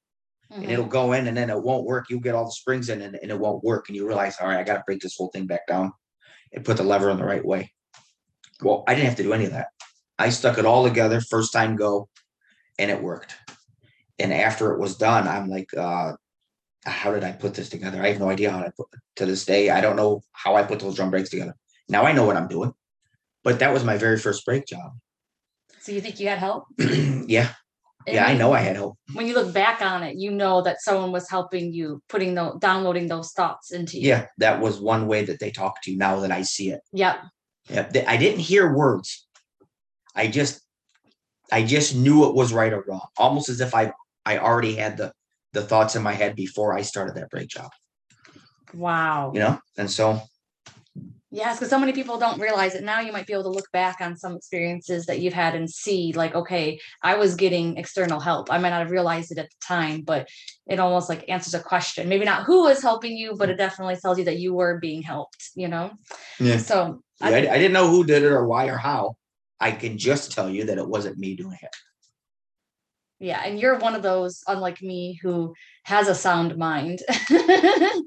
and 0.51 0.65
Mhm. 0.65 0.69
it'll 0.69 0.85
go 0.85 1.13
in 1.13 1.27
and 1.27 1.35
then 1.35 1.49
it 1.49 1.61
won't 1.61 1.85
work. 1.85 2.09
You 2.09 2.19
get 2.19 2.35
all 2.35 2.45
the 2.45 2.51
springs 2.51 2.89
in 2.89 3.01
and, 3.01 3.15
and 3.15 3.31
it 3.31 3.39
won't 3.39 3.63
work, 3.63 3.89
and 3.89 3.95
you 3.95 4.07
realize, 4.07 4.35
all 4.39 4.47
right, 4.47 4.59
I 4.59 4.63
got 4.63 4.77
to 4.77 4.83
break 4.85 5.01
this 5.01 5.17
whole 5.17 5.29
thing 5.29 5.47
back 5.47 5.65
down 5.67 5.91
and 6.53 6.63
put 6.63 6.77
the 6.77 6.83
lever 6.83 7.09
in 7.09 7.17
the 7.17 7.25
right 7.25 7.43
way. 7.43 7.73
Well, 8.61 8.83
I 8.87 8.93
didn't 8.93 9.07
have 9.07 9.17
to 9.17 9.23
do 9.23 9.33
any 9.33 9.45
of 9.45 9.51
that. 9.51 9.69
I 10.19 10.29
stuck 10.29 10.57
it 10.59 10.65
all 10.65 10.83
together, 10.83 11.21
first 11.21 11.51
time 11.51 11.75
go, 11.75 12.09
and 12.77 12.91
it 12.91 13.01
worked. 13.01 13.35
And 14.19 14.33
after 14.33 14.73
it 14.73 14.79
was 14.79 14.97
done, 14.97 15.27
I'm 15.27 15.49
like, 15.49 15.73
uh, 15.75 16.13
how 16.85 17.11
did 17.11 17.23
I 17.23 17.31
put 17.31 17.53
this 17.53 17.69
together? 17.69 18.01
I 18.01 18.09
have 18.09 18.19
no 18.19 18.29
idea 18.29 18.51
how 18.51 18.59
I 18.59 18.71
put 18.75 18.87
to 19.17 19.25
this 19.25 19.45
day. 19.45 19.69
I 19.69 19.81
don't 19.81 19.95
know 19.95 20.21
how 20.31 20.55
I 20.55 20.63
put 20.63 20.79
those 20.79 20.95
drum 20.95 21.11
brakes 21.11 21.29
together. 21.29 21.55
Now 21.87 22.03
I 22.05 22.11
know 22.11 22.25
what 22.25 22.37
I'm 22.37 22.47
doing, 22.47 22.73
but 23.43 23.59
that 23.59 23.73
was 23.73 23.83
my 23.83 23.97
very 23.97 24.17
first 24.17 24.45
brake 24.45 24.65
job. 24.65 24.91
So 25.81 25.91
you 25.91 26.01
think 26.01 26.19
you 26.19 26.27
had 26.27 26.39
help? 26.39 26.65
yeah. 26.77 27.53
Yeah, 28.07 28.25
I 28.25 28.35
know 28.35 28.53
I 28.53 28.59
had 28.59 28.75
help. 28.75 28.97
When 29.13 29.27
you 29.27 29.33
look 29.33 29.53
back 29.53 29.81
on 29.81 30.03
it, 30.03 30.15
you 30.15 30.31
know 30.31 30.61
that 30.61 30.81
someone 30.81 31.11
was 31.11 31.29
helping 31.29 31.73
you, 31.73 32.01
putting 32.09 32.33
the 32.33 32.53
downloading 32.59 33.07
those 33.07 33.31
thoughts 33.33 33.71
into 33.71 33.99
you. 33.99 34.07
Yeah, 34.07 34.27
that 34.37 34.61
was 34.61 34.79
one 34.79 35.07
way 35.07 35.25
that 35.25 35.39
they 35.39 35.51
talked 35.51 35.83
to 35.83 35.91
you 35.91 35.97
now 35.97 36.19
that 36.21 36.31
I 36.31 36.41
see 36.41 36.71
it. 36.71 36.81
Yep. 36.93 37.19
Yep. 37.69 37.95
I 38.07 38.17
didn't 38.17 38.39
hear 38.39 38.73
words. 38.73 39.27
I 40.15 40.27
just, 40.27 40.61
I 41.51 41.63
just 41.63 41.95
knew 41.95 42.27
it 42.27 42.35
was 42.35 42.53
right 42.53 42.73
or 42.73 42.83
wrong, 42.87 43.05
almost 43.17 43.49
as 43.49 43.61
if 43.61 43.75
I, 43.75 43.93
I 44.25 44.39
already 44.39 44.75
had 44.75 44.97
the, 44.97 45.13
the 45.53 45.61
thoughts 45.61 45.95
in 45.95 46.03
my 46.03 46.13
head 46.13 46.35
before 46.35 46.77
I 46.77 46.81
started 46.81 47.15
that 47.15 47.29
brake 47.29 47.49
job. 47.49 47.71
Wow. 48.73 49.31
You 49.33 49.39
know, 49.39 49.59
and 49.77 49.89
so 49.89 50.21
Yes, 51.31 51.57
because 51.57 51.69
so 51.69 51.77
many 51.77 51.91
people 51.91 52.17
don't 52.17 52.39
realize 52.39 52.73
it. 52.73 52.83
Now 52.83 53.01
you 53.01 53.11
might 53.11 53.27
be 53.27 53.33
able 53.33 53.43
to 53.43 53.49
look 53.49 53.71
back 53.71 54.01
on 54.01 54.17
some 54.17 54.35
experiences 54.35 55.05
that 55.05 55.19
you've 55.19 55.33
had 55.33 55.53
and 55.53 55.69
see, 55.69 56.11
like, 56.13 56.33
okay, 56.33 56.79
I 57.03 57.17
was 57.17 57.35
getting 57.35 57.77
external 57.77 58.19
help. 58.19 58.51
I 58.51 58.57
might 58.57 58.71
not 58.71 58.79
have 58.79 58.89
realized 58.89 59.31
it 59.31 59.37
at 59.37 59.47
the 59.47 59.55
time, 59.61 60.01
but 60.01 60.27
it 60.65 60.79
almost 60.79 61.07
like 61.07 61.29
answers 61.29 61.53
a 61.53 61.59
question. 61.59 62.09
Maybe 62.09 62.25
not 62.25 62.45
who 62.45 62.63
was 62.63 62.81
helping 62.81 63.15
you, 63.15 63.35
but 63.37 63.51
it 63.51 63.57
definitely 63.57 63.97
tells 63.97 64.17
you 64.17 64.25
that 64.25 64.39
you 64.39 64.55
were 64.55 64.79
being 64.79 65.03
helped, 65.03 65.51
you 65.55 65.67
know? 65.67 65.91
yeah, 66.39 66.57
So 66.57 67.03
I, 67.21 67.31
I, 67.31 67.37
I 67.37 67.57
didn't 67.59 67.73
know 67.73 67.89
who 67.89 68.03
did 68.03 68.23
it 68.23 68.31
or 68.31 68.47
why 68.47 68.65
or 68.67 68.77
how. 68.77 69.15
I 69.59 69.71
can 69.71 69.99
just 69.99 70.31
tell 70.31 70.49
you 70.49 70.63
that 70.65 70.79
it 70.79 70.87
wasn't 70.87 71.19
me 71.19 71.35
doing 71.35 71.59
it. 71.61 71.75
Yeah, 73.19 73.41
and 73.45 73.59
you're 73.59 73.77
one 73.77 73.95
of 73.95 74.01
those, 74.01 74.43
unlike 74.47 74.81
me, 74.81 75.19
who 75.21 75.53
has 75.83 76.07
a 76.07 76.15
sound 76.15 76.57
mind. 76.57 76.99
I'd 77.39 78.01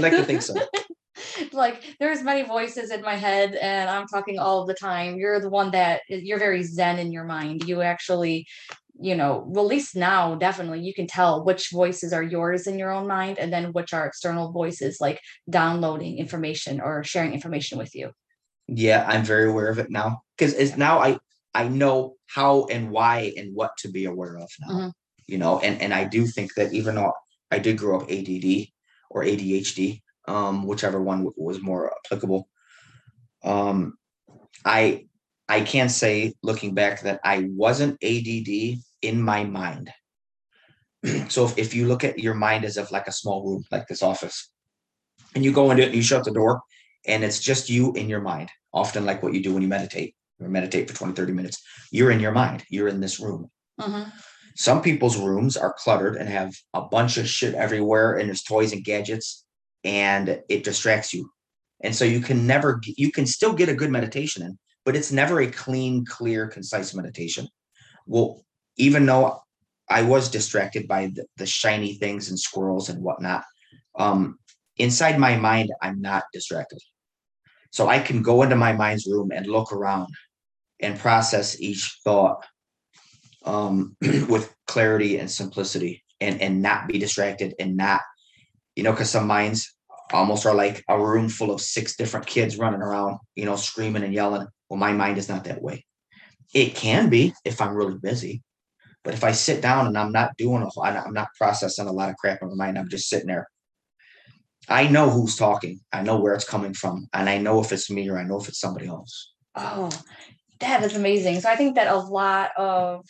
like 0.00 0.12
to 0.12 0.24
think 0.24 0.42
so. 0.42 0.56
like 1.52 1.96
there's 2.00 2.22
many 2.22 2.42
voices 2.42 2.90
in 2.90 3.00
my 3.00 3.14
head 3.14 3.54
and 3.54 3.88
i'm 3.88 4.06
talking 4.08 4.38
all 4.38 4.66
the 4.66 4.74
time 4.74 5.16
you're 5.16 5.38
the 5.38 5.48
one 5.48 5.70
that 5.70 6.00
you're 6.08 6.40
very 6.40 6.64
zen 6.64 6.98
in 6.98 7.12
your 7.12 7.22
mind 7.22 7.62
you 7.68 7.82
actually 7.82 8.44
you 9.00 9.14
know 9.14 9.44
well, 9.46 9.64
at 9.64 9.70
least 9.70 9.94
now 9.94 10.34
definitely 10.34 10.80
you 10.80 10.92
can 10.92 11.06
tell 11.06 11.44
which 11.44 11.70
voices 11.70 12.12
are 12.12 12.22
yours 12.22 12.66
in 12.66 12.80
your 12.80 12.90
own 12.90 13.06
mind 13.06 13.38
and 13.38 13.52
then 13.52 13.72
which 13.72 13.94
are 13.94 14.06
external 14.06 14.50
voices 14.50 14.98
like 15.00 15.20
downloading 15.48 16.18
information 16.18 16.80
or 16.80 17.04
sharing 17.04 17.32
information 17.32 17.78
with 17.78 17.94
you 17.94 18.10
Yeah, 18.66 19.04
I'm 19.06 19.24
very 19.24 19.50
aware 19.50 19.68
of 19.68 19.78
it 19.78 19.90
now 19.90 20.22
because 20.36 20.54
it's 20.54 20.76
now 20.76 20.98
I 20.98 21.18
I 21.54 21.68
know 21.68 22.16
how 22.26 22.66
and 22.66 22.90
why 22.90 23.32
and 23.36 23.54
what 23.54 23.76
to 23.78 23.88
be 23.88 24.06
aware 24.06 24.36
of 24.36 24.50
now. 24.60 24.74
Mhm. 24.74 24.92
You 25.26 25.38
know, 25.38 25.60
and 25.60 25.80
and 25.80 25.94
I 25.94 26.04
do 26.04 26.26
think 26.26 26.54
that 26.54 26.72
even 26.72 26.96
though 26.96 27.12
I 27.50 27.58
did 27.58 27.78
grow 27.78 28.00
up 28.00 28.10
ADD 28.10 28.72
or 29.10 29.22
ADHD, 29.22 30.02
um, 30.26 30.66
whichever 30.66 31.00
one 31.00 31.30
was 31.36 31.60
more 31.60 31.92
applicable, 32.04 32.48
um, 33.42 33.96
I 34.64 35.06
I 35.48 35.60
can 35.60 35.88
say 35.88 36.34
looking 36.42 36.74
back 36.74 37.02
that 37.02 37.20
I 37.24 37.48
wasn't 37.50 38.02
ADD 38.02 38.78
in 39.02 39.22
my 39.22 39.44
mind. 39.44 39.92
so 41.28 41.44
if, 41.44 41.58
if 41.58 41.74
you 41.74 41.86
look 41.86 42.02
at 42.02 42.18
your 42.18 42.34
mind 42.34 42.64
as 42.64 42.76
if 42.76 42.90
like 42.90 43.06
a 43.06 43.12
small 43.12 43.46
room, 43.46 43.64
like 43.70 43.86
this 43.86 44.02
office, 44.02 44.50
and 45.34 45.44
you 45.44 45.52
go 45.52 45.70
into 45.70 45.82
it 45.82 45.86
and 45.86 45.94
you 45.94 46.02
shut 46.02 46.24
the 46.24 46.32
door, 46.32 46.62
and 47.06 47.22
it's 47.22 47.40
just 47.40 47.70
you 47.70 47.92
in 47.92 48.08
your 48.08 48.20
mind 48.20 48.50
often 48.72 49.06
like 49.06 49.22
what 49.22 49.34
you 49.34 49.42
do 49.42 49.52
when 49.54 49.62
you 49.62 49.68
meditate 49.68 50.16
meditate 50.40 50.88
for 50.88 50.96
20 50.96 51.14
30 51.14 51.32
minutes 51.32 51.62
you're 51.90 52.10
in 52.10 52.20
your 52.20 52.32
mind 52.32 52.64
you're 52.68 52.88
in 52.88 53.00
this 53.00 53.20
room. 53.20 53.50
Mhm. 53.80 54.12
some 54.56 54.82
people's 54.82 55.16
rooms 55.16 55.56
are 55.56 55.74
cluttered 55.76 56.16
and 56.16 56.28
have 56.28 56.54
a 56.74 56.82
bunch 56.82 57.16
of 57.16 57.28
shit 57.28 57.54
everywhere 57.54 58.18
and 58.18 58.28
there's 58.28 58.42
toys 58.42 58.72
and 58.72 58.84
gadgets 58.84 59.44
and 59.82 60.40
it 60.48 60.64
distracts 60.64 61.12
you. 61.12 61.30
And 61.82 61.94
so 61.94 62.04
you 62.04 62.20
can 62.20 62.46
never 62.46 62.80
you 62.84 63.10
can 63.10 63.26
still 63.26 63.52
get 63.52 63.68
a 63.68 63.74
good 63.74 63.90
meditation 63.90 64.42
in 64.42 64.58
but 64.84 64.96
it's 64.96 65.12
never 65.12 65.40
a 65.40 65.50
clean 65.50 66.04
clear 66.04 66.46
concise 66.46 66.94
meditation. 66.94 67.48
Well 68.06 68.44
even 68.76 69.06
though 69.06 69.40
i 69.88 70.02
was 70.02 70.30
distracted 70.30 70.88
by 70.88 71.06
the, 71.14 71.24
the 71.36 71.46
shiny 71.46 71.94
things 71.94 72.28
and 72.28 72.38
squirrels 72.38 72.88
and 72.88 73.02
whatnot 73.02 73.44
um 73.98 74.38
inside 74.76 75.18
my 75.18 75.36
mind 75.36 75.70
i'm 75.82 76.00
not 76.00 76.24
distracted 76.32 76.78
so 77.74 77.88
I 77.88 77.98
can 77.98 78.22
go 78.22 78.42
into 78.42 78.54
my 78.54 78.72
mind's 78.72 79.04
room 79.04 79.32
and 79.34 79.48
look 79.48 79.72
around 79.72 80.14
and 80.78 80.96
process 80.96 81.60
each 81.60 81.98
thought 82.04 82.46
um, 83.44 83.96
with 84.28 84.54
clarity 84.68 85.18
and 85.18 85.28
simplicity 85.28 86.04
and, 86.20 86.40
and 86.40 86.62
not 86.62 86.86
be 86.86 87.00
distracted 87.00 87.52
and 87.58 87.76
not, 87.76 88.00
you 88.76 88.84
know, 88.84 88.92
because 88.92 89.10
some 89.10 89.26
minds 89.26 89.74
almost 90.12 90.46
are 90.46 90.54
like 90.54 90.84
a 90.88 90.96
room 90.96 91.28
full 91.28 91.50
of 91.50 91.60
six 91.60 91.96
different 91.96 92.26
kids 92.26 92.58
running 92.58 92.80
around, 92.80 93.18
you 93.34 93.44
know, 93.44 93.56
screaming 93.56 94.04
and 94.04 94.14
yelling. 94.14 94.46
Well, 94.68 94.78
my 94.78 94.92
mind 94.92 95.18
is 95.18 95.28
not 95.28 95.42
that 95.44 95.60
way. 95.60 95.84
It 96.54 96.76
can 96.76 97.10
be 97.10 97.34
if 97.44 97.60
I'm 97.60 97.74
really 97.74 97.98
busy. 98.00 98.44
But 99.02 99.14
if 99.14 99.24
I 99.24 99.32
sit 99.32 99.60
down 99.60 99.88
and 99.88 99.98
I'm 99.98 100.12
not 100.12 100.36
doing 100.36 100.62
a 100.62 100.66
whole, 100.66 100.84
I'm 100.84 101.12
not 101.12 101.34
processing 101.36 101.88
a 101.88 101.92
lot 101.92 102.10
of 102.10 102.16
crap 102.18 102.38
in 102.40 102.50
my 102.50 102.66
mind, 102.66 102.78
I'm 102.78 102.88
just 102.88 103.08
sitting 103.08 103.26
there 103.26 103.48
I 104.68 104.88
know 104.88 105.10
who's 105.10 105.36
talking. 105.36 105.80
I 105.92 106.02
know 106.02 106.18
where 106.20 106.34
it's 106.34 106.48
coming 106.48 106.74
from, 106.74 107.08
and 107.12 107.28
I 107.28 107.38
know 107.38 107.60
if 107.60 107.72
it's 107.72 107.90
me 107.90 108.08
or 108.08 108.18
I 108.18 108.24
know 108.24 108.40
if 108.40 108.48
it's 108.48 108.60
somebody 108.60 108.86
else. 108.86 109.32
oh 109.56 109.90
that 110.60 110.82
is 110.84 110.94
amazing 110.96 111.40
so 111.40 111.48
i 111.50 111.56
think 111.56 111.74
that 111.74 111.88
a 111.88 111.96
lot 111.96 112.50
of 112.56 113.04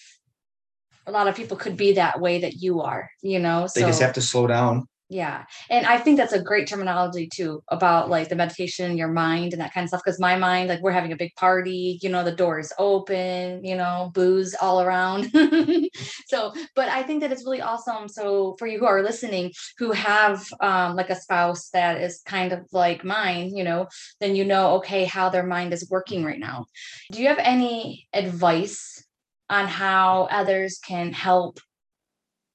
a 1.06 1.10
lot 1.10 1.28
of 1.28 1.34
people 1.36 1.56
could 1.56 1.76
be 1.76 1.92
that 1.92 2.18
way 2.20 2.40
that 2.40 2.54
you 2.54 2.80
are 2.80 3.10
you 3.22 3.38
know 3.38 3.68
They 3.74 3.82
so 3.82 3.86
just 3.86 4.00
have 4.00 4.14
to 4.14 4.22
slow 4.22 4.46
down. 4.46 4.88
Yeah. 5.10 5.44
And 5.68 5.84
I 5.84 5.98
think 5.98 6.16
that's 6.16 6.32
a 6.32 6.42
great 6.42 6.66
terminology 6.66 7.28
too 7.32 7.62
about 7.68 8.08
like 8.08 8.30
the 8.30 8.36
meditation, 8.36 8.96
your 8.96 9.08
mind 9.08 9.52
and 9.52 9.60
that 9.60 9.74
kind 9.74 9.84
of 9.84 9.88
stuff. 9.88 10.02
Cause 10.02 10.18
my 10.18 10.36
mind, 10.36 10.70
like 10.70 10.80
we're 10.80 10.92
having 10.92 11.12
a 11.12 11.16
big 11.16 11.34
party, 11.36 11.98
you 12.00 12.08
know, 12.08 12.24
the 12.24 12.32
door 12.32 12.58
is 12.58 12.72
open, 12.78 13.62
you 13.62 13.76
know, 13.76 14.10
booze 14.14 14.54
all 14.60 14.80
around. 14.80 15.30
so, 16.26 16.54
but 16.74 16.88
I 16.88 17.02
think 17.02 17.20
that 17.20 17.30
it's 17.30 17.44
really 17.44 17.60
awesome. 17.60 18.08
So 18.08 18.56
for 18.58 18.66
you 18.66 18.78
who 18.78 18.86
are 18.86 19.02
listening, 19.02 19.52
who 19.76 19.92
have 19.92 20.42
um, 20.60 20.96
like 20.96 21.10
a 21.10 21.20
spouse 21.20 21.68
that 21.70 22.00
is 22.00 22.22
kind 22.24 22.52
of 22.52 22.60
like 22.72 23.04
mine, 23.04 23.54
you 23.54 23.62
know, 23.62 23.86
then 24.20 24.34
you 24.34 24.44
know, 24.44 24.76
okay, 24.76 25.04
how 25.04 25.28
their 25.28 25.46
mind 25.46 25.74
is 25.74 25.90
working 25.90 26.24
right 26.24 26.40
now. 26.40 26.64
Do 27.12 27.20
you 27.20 27.28
have 27.28 27.38
any 27.38 28.08
advice 28.14 29.04
on 29.50 29.66
how 29.66 30.28
others 30.30 30.78
can 30.78 31.12
help 31.12 31.60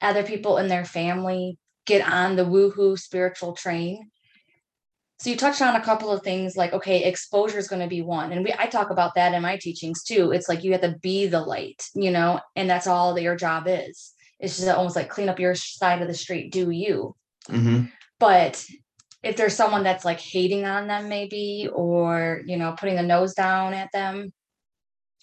other 0.01 0.23
people 0.23 0.57
in 0.57 0.67
their 0.67 0.85
family 0.85 1.57
get 1.89 2.07
on 2.07 2.35
the 2.35 2.45
woohoo 2.45 2.97
spiritual 2.97 3.53
train. 3.53 4.09
So 5.19 5.29
you 5.29 5.35
touched 5.35 5.61
on 5.61 5.75
a 5.75 5.83
couple 5.83 6.11
of 6.11 6.21
things 6.23 6.55
like 6.55 6.71
okay, 6.71 7.03
exposure 7.03 7.57
is 7.57 7.67
going 7.67 7.81
to 7.81 7.87
be 7.87 8.01
one. 8.01 8.31
And 8.31 8.45
we 8.45 8.53
I 8.57 8.67
talk 8.67 8.89
about 8.89 9.15
that 9.15 9.33
in 9.33 9.41
my 9.41 9.57
teachings 9.57 10.03
too. 10.03 10.31
It's 10.31 10.47
like 10.47 10.63
you 10.63 10.71
have 10.71 10.81
to 10.81 10.95
be 11.01 11.27
the 11.27 11.41
light, 11.41 11.83
you 11.93 12.11
know, 12.11 12.39
and 12.55 12.69
that's 12.69 12.87
all 12.87 13.13
that 13.13 13.21
your 13.23 13.35
job 13.35 13.63
is. 13.67 14.13
It's 14.39 14.55
just 14.57 14.69
almost 14.69 14.95
like 14.95 15.09
clean 15.09 15.27
up 15.27 15.39
your 15.39 15.55
side 15.55 16.01
of 16.01 16.07
the 16.07 16.13
street, 16.13 16.53
do 16.53 16.69
you. 16.69 17.15
hmm 17.49 17.81
But 18.19 18.63
if 19.21 19.35
there's 19.35 19.55
someone 19.55 19.83
that's 19.83 20.05
like 20.05 20.21
hating 20.21 20.63
on 20.65 20.87
them 20.87 21.09
maybe 21.09 21.67
or, 21.73 22.41
you 22.45 22.55
know, 22.55 22.73
putting 22.79 22.95
the 22.95 23.03
nose 23.03 23.33
down 23.33 23.73
at 23.73 23.91
them, 23.91 24.31